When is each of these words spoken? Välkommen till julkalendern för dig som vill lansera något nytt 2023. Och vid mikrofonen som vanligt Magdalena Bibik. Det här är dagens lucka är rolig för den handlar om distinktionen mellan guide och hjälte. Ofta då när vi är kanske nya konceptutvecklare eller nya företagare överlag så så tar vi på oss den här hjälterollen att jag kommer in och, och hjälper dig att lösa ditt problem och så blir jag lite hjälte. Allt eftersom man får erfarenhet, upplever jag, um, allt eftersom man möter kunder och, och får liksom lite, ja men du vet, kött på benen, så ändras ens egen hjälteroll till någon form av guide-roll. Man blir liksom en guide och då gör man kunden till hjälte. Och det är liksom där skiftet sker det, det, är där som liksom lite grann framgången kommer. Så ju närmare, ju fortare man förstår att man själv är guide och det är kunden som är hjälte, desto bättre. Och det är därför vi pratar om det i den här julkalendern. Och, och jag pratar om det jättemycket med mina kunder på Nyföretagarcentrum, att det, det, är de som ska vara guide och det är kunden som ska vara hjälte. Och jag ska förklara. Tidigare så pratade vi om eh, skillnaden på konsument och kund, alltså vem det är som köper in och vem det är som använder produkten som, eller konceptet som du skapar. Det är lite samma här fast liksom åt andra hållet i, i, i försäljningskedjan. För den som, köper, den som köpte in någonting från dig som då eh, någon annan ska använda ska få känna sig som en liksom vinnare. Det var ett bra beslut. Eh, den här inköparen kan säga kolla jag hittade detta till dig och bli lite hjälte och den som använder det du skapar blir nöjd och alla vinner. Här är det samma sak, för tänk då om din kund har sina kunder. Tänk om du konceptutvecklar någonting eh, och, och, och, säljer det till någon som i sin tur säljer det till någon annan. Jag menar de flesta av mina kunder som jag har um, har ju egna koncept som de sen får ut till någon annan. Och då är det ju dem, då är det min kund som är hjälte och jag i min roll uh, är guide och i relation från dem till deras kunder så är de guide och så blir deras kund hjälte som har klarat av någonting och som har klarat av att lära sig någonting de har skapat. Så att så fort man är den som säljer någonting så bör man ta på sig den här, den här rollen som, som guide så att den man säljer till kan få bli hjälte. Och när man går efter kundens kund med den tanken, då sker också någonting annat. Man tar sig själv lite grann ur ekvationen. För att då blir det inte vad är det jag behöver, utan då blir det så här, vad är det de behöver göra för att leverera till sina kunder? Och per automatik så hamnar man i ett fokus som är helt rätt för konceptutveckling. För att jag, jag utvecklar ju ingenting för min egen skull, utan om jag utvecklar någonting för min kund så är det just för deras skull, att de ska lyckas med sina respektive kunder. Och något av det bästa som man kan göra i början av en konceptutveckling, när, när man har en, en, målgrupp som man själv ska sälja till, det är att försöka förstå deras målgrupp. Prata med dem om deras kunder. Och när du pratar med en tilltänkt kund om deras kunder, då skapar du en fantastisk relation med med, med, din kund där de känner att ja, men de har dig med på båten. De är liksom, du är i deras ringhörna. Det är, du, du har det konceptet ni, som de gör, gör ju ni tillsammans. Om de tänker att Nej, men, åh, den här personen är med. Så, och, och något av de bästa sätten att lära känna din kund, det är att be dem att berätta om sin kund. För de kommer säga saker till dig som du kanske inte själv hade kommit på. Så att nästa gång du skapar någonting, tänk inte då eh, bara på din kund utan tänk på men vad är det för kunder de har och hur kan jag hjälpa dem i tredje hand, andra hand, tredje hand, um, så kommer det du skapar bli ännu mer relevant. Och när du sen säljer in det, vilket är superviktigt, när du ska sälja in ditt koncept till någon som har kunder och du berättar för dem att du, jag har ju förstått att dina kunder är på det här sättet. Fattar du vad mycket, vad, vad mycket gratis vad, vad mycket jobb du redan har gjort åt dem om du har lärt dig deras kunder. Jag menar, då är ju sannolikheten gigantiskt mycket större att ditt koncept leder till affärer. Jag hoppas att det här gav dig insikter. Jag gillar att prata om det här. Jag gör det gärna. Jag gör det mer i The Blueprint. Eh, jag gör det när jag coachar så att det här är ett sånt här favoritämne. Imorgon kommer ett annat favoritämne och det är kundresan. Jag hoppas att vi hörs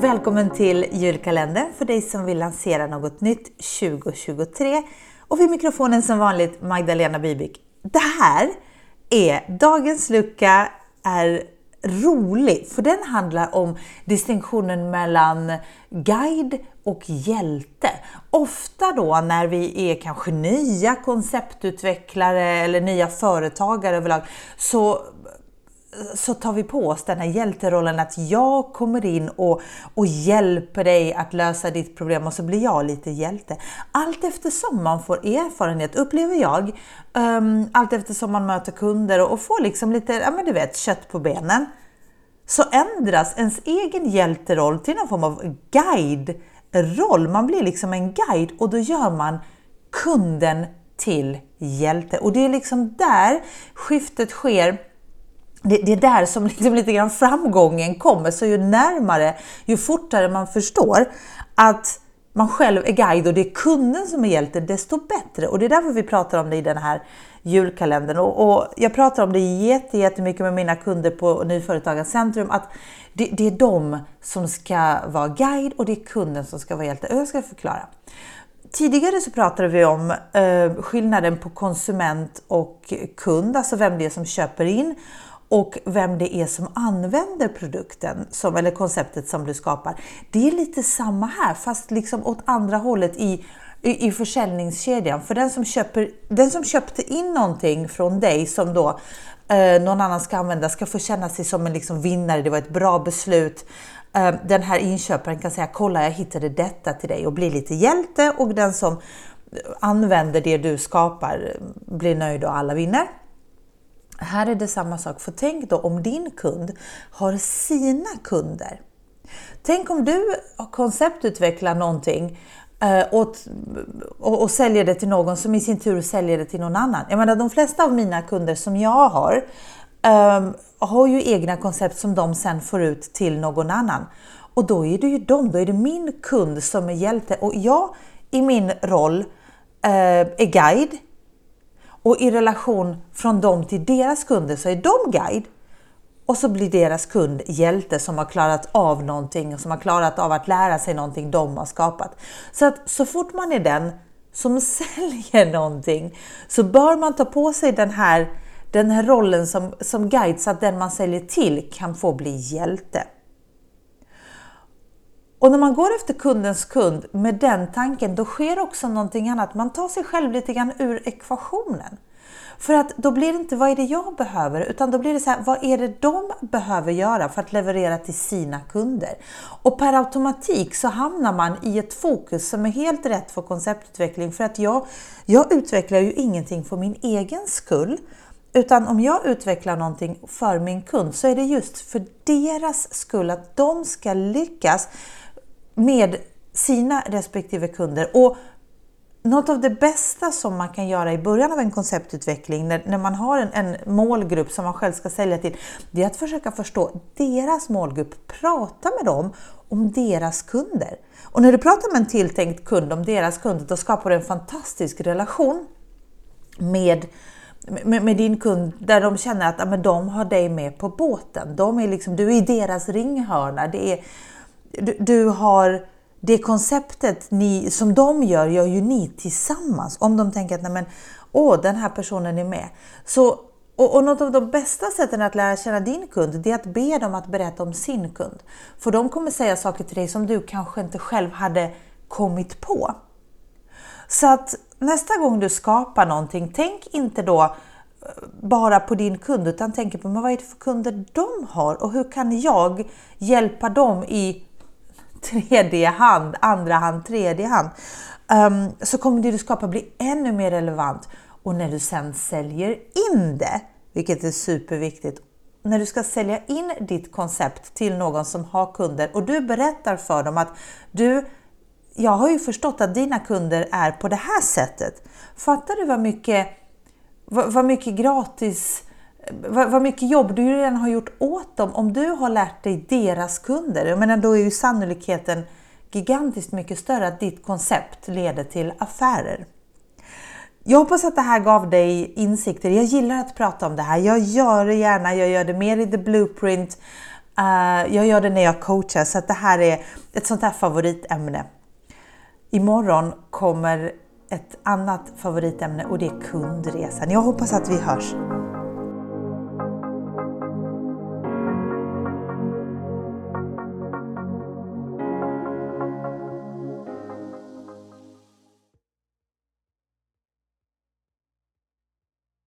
Välkommen 0.00 0.50
till 0.50 0.86
julkalendern 0.92 1.72
för 1.78 1.84
dig 1.84 2.02
som 2.02 2.24
vill 2.24 2.38
lansera 2.38 2.86
något 2.86 3.20
nytt 3.20 3.58
2023. 3.80 4.82
Och 5.28 5.40
vid 5.40 5.50
mikrofonen 5.50 6.02
som 6.02 6.18
vanligt 6.18 6.62
Magdalena 6.62 7.18
Bibik. 7.18 7.60
Det 7.82 8.02
här 8.20 8.50
är 9.10 9.58
dagens 9.58 10.10
lucka 10.10 10.68
är 11.04 11.42
rolig 11.82 12.68
för 12.68 12.82
den 12.82 13.02
handlar 13.02 13.54
om 13.54 13.76
distinktionen 14.04 14.90
mellan 14.90 15.52
guide 15.90 16.58
och 16.84 17.02
hjälte. 17.06 17.90
Ofta 18.30 18.92
då 18.92 19.20
när 19.20 19.46
vi 19.46 19.90
är 19.90 20.00
kanske 20.00 20.30
nya 20.30 20.94
konceptutvecklare 20.94 22.42
eller 22.42 22.80
nya 22.80 23.06
företagare 23.06 23.96
överlag 23.96 24.22
så 24.56 25.00
så 26.14 26.34
tar 26.34 26.52
vi 26.52 26.62
på 26.62 26.88
oss 26.88 27.04
den 27.04 27.18
här 27.18 27.26
hjälterollen 27.26 27.98
att 27.98 28.18
jag 28.18 28.72
kommer 28.72 29.06
in 29.06 29.28
och, 29.28 29.60
och 29.94 30.06
hjälper 30.06 30.84
dig 30.84 31.14
att 31.14 31.32
lösa 31.32 31.70
ditt 31.70 31.96
problem 31.96 32.26
och 32.26 32.32
så 32.32 32.42
blir 32.42 32.62
jag 32.62 32.86
lite 32.86 33.10
hjälte. 33.10 33.56
Allt 33.92 34.24
eftersom 34.24 34.82
man 34.82 35.02
får 35.02 35.16
erfarenhet, 35.16 35.96
upplever 35.96 36.34
jag, 36.34 36.80
um, 37.12 37.68
allt 37.72 37.92
eftersom 37.92 38.32
man 38.32 38.46
möter 38.46 38.72
kunder 38.72 39.20
och, 39.22 39.32
och 39.32 39.40
får 39.40 39.62
liksom 39.62 39.92
lite, 39.92 40.12
ja 40.12 40.30
men 40.30 40.44
du 40.44 40.52
vet, 40.52 40.76
kött 40.76 41.08
på 41.08 41.18
benen, 41.18 41.66
så 42.46 42.62
ändras 42.72 43.38
ens 43.38 43.60
egen 43.64 44.10
hjälteroll 44.10 44.78
till 44.78 44.94
någon 44.94 45.08
form 45.08 45.24
av 45.24 45.56
guide-roll. 45.70 47.28
Man 47.28 47.46
blir 47.46 47.62
liksom 47.62 47.92
en 47.92 48.14
guide 48.14 48.52
och 48.58 48.70
då 48.70 48.78
gör 48.78 49.10
man 49.10 49.38
kunden 50.04 50.66
till 50.96 51.38
hjälte. 51.58 52.18
Och 52.18 52.32
det 52.32 52.44
är 52.44 52.48
liksom 52.48 52.94
där 52.96 53.40
skiftet 53.74 54.30
sker 54.30 54.78
det, 55.62 55.76
det, 55.76 55.92
är 55.92 55.96
där 55.96 56.26
som 56.26 56.46
liksom 56.46 56.74
lite 56.74 56.92
grann 56.92 57.10
framgången 57.10 57.94
kommer. 57.94 58.30
Så 58.30 58.46
ju 58.46 58.58
närmare, 58.58 59.34
ju 59.64 59.76
fortare 59.76 60.28
man 60.28 60.46
förstår 60.46 61.08
att 61.54 62.00
man 62.32 62.48
själv 62.48 62.82
är 62.86 62.92
guide 62.92 63.26
och 63.26 63.34
det 63.34 63.40
är 63.40 63.50
kunden 63.54 64.06
som 64.06 64.24
är 64.24 64.28
hjälte, 64.28 64.60
desto 64.60 64.98
bättre. 64.98 65.48
Och 65.48 65.58
det 65.58 65.64
är 65.64 65.68
därför 65.68 65.92
vi 65.92 66.02
pratar 66.02 66.38
om 66.38 66.50
det 66.50 66.56
i 66.56 66.62
den 66.62 66.76
här 66.76 67.02
julkalendern. 67.42 68.16
Och, 68.16 68.48
och 68.48 68.66
jag 68.76 68.94
pratar 68.94 69.22
om 69.22 69.32
det 69.32 69.38
jättemycket 69.92 70.40
med 70.40 70.54
mina 70.54 70.76
kunder 70.76 71.10
på 71.10 71.44
Nyföretagarcentrum, 71.44 72.50
att 72.50 72.68
det, 73.12 73.24
det, 73.32 73.46
är 73.46 73.50
de 73.50 73.98
som 74.22 74.48
ska 74.48 74.96
vara 75.06 75.28
guide 75.28 75.72
och 75.76 75.84
det 75.84 75.92
är 75.92 76.04
kunden 76.04 76.44
som 76.44 76.58
ska 76.58 76.76
vara 76.76 76.86
hjälte. 76.86 77.06
Och 77.06 77.16
jag 77.16 77.28
ska 77.28 77.42
förklara. 77.42 77.86
Tidigare 78.72 79.20
så 79.20 79.30
pratade 79.30 79.68
vi 79.68 79.84
om 79.84 80.10
eh, 80.32 80.82
skillnaden 80.82 81.38
på 81.38 81.50
konsument 81.50 82.42
och 82.48 82.92
kund, 83.16 83.56
alltså 83.56 83.76
vem 83.76 83.98
det 83.98 84.04
är 84.04 84.10
som 84.10 84.24
köper 84.24 84.64
in 84.64 84.94
och 85.48 85.78
vem 85.84 86.18
det 86.18 86.34
är 86.34 86.46
som 86.46 86.68
använder 86.74 87.48
produkten 87.48 88.26
som, 88.30 88.56
eller 88.56 88.70
konceptet 88.70 89.28
som 89.28 89.46
du 89.46 89.54
skapar. 89.54 89.94
Det 90.30 90.48
är 90.48 90.52
lite 90.52 90.82
samma 90.82 91.26
här 91.26 91.54
fast 91.54 91.90
liksom 91.90 92.26
åt 92.26 92.38
andra 92.44 92.76
hållet 92.76 93.16
i, 93.16 93.44
i, 93.82 94.06
i 94.06 94.12
försäljningskedjan. 94.12 95.22
För 95.22 95.34
den 95.34 95.50
som, 95.50 95.64
köper, 95.64 96.10
den 96.28 96.50
som 96.50 96.64
köpte 96.64 97.12
in 97.12 97.34
någonting 97.34 97.88
från 97.88 98.20
dig 98.20 98.46
som 98.46 98.74
då 98.74 98.98
eh, 99.48 99.82
någon 99.82 100.00
annan 100.00 100.20
ska 100.20 100.36
använda 100.36 100.68
ska 100.68 100.86
få 100.86 100.98
känna 100.98 101.28
sig 101.28 101.44
som 101.44 101.66
en 101.66 101.72
liksom 101.72 102.02
vinnare. 102.02 102.42
Det 102.42 102.50
var 102.50 102.58
ett 102.58 102.72
bra 102.72 102.98
beslut. 102.98 103.66
Eh, 104.12 104.34
den 104.48 104.62
här 104.62 104.78
inköparen 104.78 105.38
kan 105.38 105.50
säga 105.50 105.66
kolla 105.66 106.02
jag 106.02 106.10
hittade 106.10 106.48
detta 106.48 106.92
till 106.92 107.08
dig 107.08 107.26
och 107.26 107.32
bli 107.32 107.50
lite 107.50 107.74
hjälte 107.74 108.32
och 108.38 108.54
den 108.54 108.72
som 108.72 109.00
använder 109.80 110.40
det 110.40 110.58
du 110.58 110.78
skapar 110.78 111.56
blir 111.86 112.16
nöjd 112.16 112.44
och 112.44 112.56
alla 112.56 112.74
vinner. 112.74 113.06
Här 114.18 114.46
är 114.46 114.54
det 114.54 114.68
samma 114.68 114.98
sak, 114.98 115.20
för 115.20 115.32
tänk 115.32 115.70
då 115.70 115.78
om 115.78 116.02
din 116.02 116.30
kund 116.30 116.72
har 117.10 117.36
sina 117.36 118.10
kunder. 118.24 118.80
Tänk 119.62 119.90
om 119.90 120.04
du 120.04 120.34
konceptutvecklar 120.70 121.74
någonting 121.74 122.38
eh, 122.80 123.04
och, 123.12 123.36
och, 124.18 124.42
och, 124.42 124.50
säljer 124.50 124.84
det 124.84 124.94
till 124.94 125.08
någon 125.08 125.36
som 125.36 125.54
i 125.54 125.60
sin 125.60 125.78
tur 125.78 126.00
säljer 126.00 126.38
det 126.38 126.44
till 126.44 126.60
någon 126.60 126.76
annan. 126.76 127.04
Jag 127.10 127.18
menar 127.18 127.36
de 127.36 127.50
flesta 127.50 127.84
av 127.84 127.92
mina 127.92 128.22
kunder 128.22 128.54
som 128.54 128.76
jag 128.76 129.08
har 129.08 129.44
um, 130.06 130.54
har 130.78 131.06
ju 131.06 131.30
egna 131.30 131.56
koncept 131.56 131.98
som 131.98 132.14
de 132.14 132.34
sen 132.34 132.60
får 132.60 132.82
ut 132.82 133.02
till 133.02 133.40
någon 133.40 133.70
annan. 133.70 134.06
Och 134.54 134.66
då 134.66 134.86
är 134.86 134.98
det 134.98 135.06
ju 135.06 135.18
dem, 135.18 135.50
då 135.50 135.58
är 135.58 135.66
det 135.66 135.72
min 135.72 136.12
kund 136.22 136.64
som 136.64 136.88
är 136.88 136.94
hjälte 136.94 137.36
och 137.40 137.54
jag 137.54 137.94
i 138.30 138.42
min 138.42 138.72
roll 138.82 139.18
uh, 139.18 139.26
är 140.36 140.46
guide 140.46 140.98
och 142.06 142.20
i 142.20 142.30
relation 142.30 142.96
från 143.12 143.40
dem 143.40 143.64
till 143.64 143.84
deras 143.84 144.24
kunder 144.24 144.56
så 144.56 144.68
är 144.68 144.76
de 144.76 145.10
guide 145.10 145.44
och 146.26 146.36
så 146.36 146.48
blir 146.48 146.70
deras 146.70 147.06
kund 147.06 147.42
hjälte 147.46 147.98
som 147.98 148.18
har 148.18 148.24
klarat 148.24 148.68
av 148.72 149.04
någonting 149.04 149.54
och 149.54 149.60
som 149.60 149.70
har 149.70 149.78
klarat 149.78 150.18
av 150.18 150.32
att 150.32 150.48
lära 150.48 150.78
sig 150.78 150.94
någonting 150.94 151.30
de 151.30 151.56
har 151.56 151.64
skapat. 151.64 152.16
Så 152.52 152.66
att 152.66 152.74
så 152.84 153.06
fort 153.06 153.34
man 153.34 153.52
är 153.52 153.60
den 153.60 153.90
som 154.32 154.60
säljer 154.94 155.52
någonting 155.52 156.18
så 156.48 156.62
bör 156.62 156.96
man 156.96 157.14
ta 157.14 157.24
på 157.24 157.52
sig 157.52 157.72
den 157.72 157.90
här, 157.90 158.28
den 158.70 158.90
här 158.90 159.02
rollen 159.02 159.46
som, 159.46 159.74
som 159.80 160.08
guide 160.08 160.40
så 160.40 160.50
att 160.50 160.60
den 160.60 160.78
man 160.78 160.90
säljer 160.90 161.20
till 161.20 161.70
kan 161.72 161.94
få 161.94 162.12
bli 162.12 162.36
hjälte. 162.36 163.02
Och 165.38 165.50
när 165.50 165.58
man 165.58 165.74
går 165.74 165.94
efter 165.94 166.14
kundens 166.14 166.64
kund 166.64 167.06
med 167.12 167.34
den 167.34 167.72
tanken, 167.72 168.14
då 168.14 168.24
sker 168.24 168.58
också 168.58 168.88
någonting 168.88 169.28
annat. 169.28 169.54
Man 169.54 169.70
tar 169.70 169.88
sig 169.88 170.04
själv 170.04 170.32
lite 170.32 170.52
grann 170.52 170.72
ur 170.78 171.08
ekvationen. 171.08 171.96
För 172.58 172.74
att 172.74 172.96
då 172.96 173.10
blir 173.10 173.32
det 173.32 173.38
inte 173.38 173.56
vad 173.56 173.70
är 173.70 173.76
det 173.76 173.84
jag 173.84 174.16
behöver, 174.16 174.60
utan 174.60 174.90
då 174.90 174.98
blir 174.98 175.12
det 175.12 175.20
så 175.20 175.30
här, 175.30 175.42
vad 175.46 175.64
är 175.64 175.78
det 175.78 176.02
de 176.02 176.30
behöver 176.40 176.92
göra 176.92 177.28
för 177.28 177.40
att 177.40 177.52
leverera 177.52 177.98
till 177.98 178.14
sina 178.14 178.60
kunder? 178.60 179.14
Och 179.62 179.78
per 179.78 179.92
automatik 179.92 180.74
så 180.74 180.88
hamnar 180.88 181.32
man 181.32 181.52
i 181.62 181.78
ett 181.78 181.94
fokus 181.94 182.48
som 182.48 182.66
är 182.66 182.70
helt 182.70 183.06
rätt 183.06 183.30
för 183.30 183.42
konceptutveckling. 183.42 184.32
För 184.32 184.44
att 184.44 184.58
jag, 184.58 184.86
jag 185.26 185.52
utvecklar 185.52 185.98
ju 185.98 186.12
ingenting 186.12 186.64
för 186.64 186.76
min 186.76 186.96
egen 187.02 187.46
skull, 187.46 187.98
utan 188.52 188.88
om 188.88 189.00
jag 189.00 189.26
utvecklar 189.26 189.76
någonting 189.76 190.18
för 190.26 190.58
min 190.58 190.82
kund 190.82 191.14
så 191.14 191.28
är 191.28 191.36
det 191.36 191.42
just 191.42 191.78
för 191.78 192.04
deras 192.24 192.94
skull, 192.94 193.30
att 193.30 193.56
de 193.56 193.84
ska 193.84 194.12
lyckas 194.14 194.88
med 195.76 196.16
sina 196.52 197.02
respektive 197.06 197.68
kunder. 197.68 198.10
Och 198.14 198.36
något 199.22 199.48
av 199.48 199.60
det 199.60 199.70
bästa 199.70 200.30
som 200.30 200.56
man 200.56 200.68
kan 200.68 200.88
göra 200.88 201.12
i 201.12 201.18
början 201.18 201.52
av 201.52 201.58
en 201.58 201.70
konceptutveckling, 201.70 202.68
när, 202.68 202.82
när 202.86 202.98
man 202.98 203.14
har 203.14 203.38
en, 203.38 203.48
en, 203.52 203.94
målgrupp 203.94 204.50
som 204.50 204.64
man 204.64 204.74
själv 204.74 204.92
ska 204.92 205.10
sälja 205.10 205.38
till, 205.38 205.56
det 205.90 206.02
är 206.02 206.06
att 206.06 206.16
försöka 206.16 206.52
förstå 206.52 207.00
deras 207.16 207.68
målgrupp. 207.68 208.26
Prata 208.26 208.90
med 208.96 209.04
dem 209.04 209.32
om 209.68 209.92
deras 209.92 210.42
kunder. 210.42 210.96
Och 211.22 211.42
när 211.42 211.52
du 211.52 211.58
pratar 211.58 211.92
med 211.92 212.00
en 212.00 212.08
tilltänkt 212.08 212.64
kund 212.64 212.92
om 212.92 213.04
deras 213.04 213.38
kunder, 213.38 213.64
då 213.68 213.76
skapar 213.76 214.10
du 214.10 214.16
en 214.16 214.22
fantastisk 214.22 215.00
relation 215.00 215.66
med 216.58 217.06
med, 217.84 218.02
med, 218.02 218.16
din 218.16 218.40
kund 218.40 218.72
där 218.78 219.00
de 219.00 219.16
känner 219.16 219.48
att 219.48 219.54
ja, 219.58 219.64
men 219.64 219.82
de 219.82 220.08
har 220.08 220.24
dig 220.24 220.48
med 220.48 220.78
på 220.78 220.88
båten. 220.88 221.56
De 221.56 221.78
är 221.78 221.88
liksom, 221.88 222.16
du 222.16 222.24
är 222.26 222.36
i 222.36 222.40
deras 222.40 222.88
ringhörna. 222.88 223.66
Det 223.66 223.92
är, 223.92 224.04
du, 224.82 224.96
du 225.00 225.24
har 225.24 225.86
det 226.20 226.38
konceptet 226.38 227.30
ni, 227.30 227.70
som 227.70 227.94
de 227.94 228.22
gör, 228.22 228.46
gör 228.46 228.66
ju 228.66 228.80
ni 228.80 229.08
tillsammans. 229.16 229.96
Om 230.00 230.16
de 230.16 230.32
tänker 230.32 230.54
att 230.54 230.62
Nej, 230.62 230.72
men, 230.72 230.84
åh, 231.32 231.60
den 231.62 231.76
här 231.76 231.88
personen 231.88 232.38
är 232.38 232.44
med. 232.44 232.68
Så, 233.04 233.40
och, 233.76 233.94
och 233.94 234.04
något 234.04 234.20
av 234.20 234.32
de 234.32 234.50
bästa 234.50 234.86
sätten 234.86 235.22
att 235.22 235.34
lära 235.34 235.56
känna 235.56 235.80
din 235.80 236.08
kund, 236.08 236.40
det 236.40 236.50
är 236.50 236.54
att 236.54 236.66
be 236.66 236.98
dem 236.98 237.14
att 237.14 237.26
berätta 237.26 237.62
om 237.62 237.72
sin 237.72 238.10
kund. 238.10 238.42
För 238.78 238.90
de 238.90 239.08
kommer 239.08 239.30
säga 239.30 239.56
saker 239.56 239.84
till 239.84 239.94
dig 239.94 240.08
som 240.08 240.26
du 240.26 240.40
kanske 240.40 240.80
inte 240.80 240.98
själv 240.98 241.30
hade 241.30 241.70
kommit 242.08 242.60
på. 242.60 242.94
Så 244.08 244.26
att 244.26 244.54
nästa 244.78 245.16
gång 245.16 245.40
du 245.40 245.48
skapar 245.48 246.06
någonting, 246.06 246.52
tänk 246.54 246.86
inte 246.86 247.22
då 247.22 247.42
eh, 247.42 247.48
bara 248.42 248.80
på 248.80 248.94
din 248.94 249.18
kund 249.18 249.48
utan 249.48 249.72
tänk 249.72 250.02
på 250.02 250.08
men 250.08 250.22
vad 250.22 250.32
är 250.32 250.36
det 250.36 250.42
för 250.42 250.56
kunder 250.56 251.04
de 251.12 251.46
har 251.50 251.82
och 251.82 251.92
hur 251.92 252.12
kan 252.12 252.40
jag 252.40 252.90
hjälpa 253.18 253.68
dem 253.68 254.04
i 254.04 254.46
tredje 255.30 255.88
hand, 255.88 256.34
andra 256.40 256.74
hand, 256.74 257.04
tredje 257.06 257.46
hand, 257.46 257.68
um, 258.52 258.70
så 258.80 258.98
kommer 258.98 259.22
det 259.22 259.30
du 259.30 259.38
skapar 259.38 259.68
bli 259.68 259.92
ännu 259.98 260.32
mer 260.32 260.50
relevant. 260.50 261.08
Och 261.42 261.54
när 261.54 261.70
du 261.70 261.78
sen 261.78 262.14
säljer 262.14 262.70
in 263.12 263.38
det, 263.38 263.60
vilket 263.92 264.24
är 264.24 264.30
superviktigt, 264.30 265.20
när 265.62 265.78
du 265.78 265.86
ska 265.86 266.02
sälja 266.02 266.40
in 266.46 266.72
ditt 266.80 267.12
koncept 267.12 267.74
till 267.74 267.96
någon 267.96 268.24
som 268.24 268.44
har 268.44 268.72
kunder 268.72 269.10
och 269.14 269.22
du 269.22 269.40
berättar 269.40 269.96
för 269.96 270.22
dem 270.22 270.38
att 270.38 270.48
du, 270.90 271.26
jag 271.94 272.10
har 272.10 272.30
ju 272.30 272.38
förstått 272.38 272.80
att 272.80 272.94
dina 272.94 273.18
kunder 273.18 273.68
är 273.72 273.92
på 273.92 274.08
det 274.08 274.16
här 274.16 274.40
sättet. 274.40 275.02
Fattar 275.36 275.76
du 275.76 275.86
vad 275.86 276.00
mycket, 276.00 276.48
vad, 277.24 277.52
vad 277.52 277.64
mycket 277.64 277.94
gratis 277.94 278.82
vad, 279.48 279.70
vad 279.70 279.82
mycket 279.82 280.10
jobb 280.10 280.34
du 280.34 280.42
redan 280.42 280.76
har 280.76 280.88
gjort 280.88 281.10
åt 281.18 281.56
dem 281.56 281.74
om 281.74 281.92
du 281.92 282.06
har 282.08 282.28
lärt 282.28 282.62
dig 282.62 282.86
deras 282.88 283.38
kunder. 283.38 283.86
Jag 283.86 283.98
menar, 283.98 284.16
då 284.16 284.36
är 284.36 284.40
ju 284.40 284.50
sannolikheten 284.50 285.42
gigantiskt 285.90 286.52
mycket 286.52 286.78
större 286.78 287.06
att 287.06 287.20
ditt 287.20 287.42
koncept 287.42 288.08
leder 288.08 288.44
till 288.44 288.72
affärer. 288.78 289.46
Jag 290.64 290.78
hoppas 290.78 291.04
att 291.04 291.14
det 291.14 291.22
här 291.22 291.40
gav 291.40 291.70
dig 291.70 292.12
insikter. 292.16 292.70
Jag 292.70 292.84
gillar 292.84 293.20
att 293.20 293.34
prata 293.34 293.66
om 293.66 293.76
det 293.76 293.82
här. 293.82 293.98
Jag 293.98 294.18
gör 294.18 294.66
det 294.66 294.74
gärna. 294.74 295.14
Jag 295.14 295.28
gör 295.28 295.44
det 295.44 295.54
mer 295.54 295.76
i 295.76 295.86
The 295.86 295.98
Blueprint. 295.98 296.78
Eh, 297.38 297.94
jag 297.94 298.06
gör 298.06 298.20
det 298.20 298.30
när 298.30 298.42
jag 298.42 298.60
coachar 298.60 299.04
så 299.04 299.18
att 299.18 299.28
det 299.28 299.34
här 299.34 299.58
är 299.58 299.84
ett 300.12 300.26
sånt 300.26 300.42
här 300.42 300.50
favoritämne. 300.50 301.44
Imorgon 302.50 303.12
kommer 303.30 303.92
ett 304.30 304.58
annat 304.62 305.12
favoritämne 305.16 305.84
och 305.84 305.98
det 305.98 306.06
är 306.06 306.20
kundresan. 306.20 307.10
Jag 307.10 307.20
hoppas 307.20 307.52
att 307.52 307.68
vi 307.68 307.76
hörs 307.76 308.14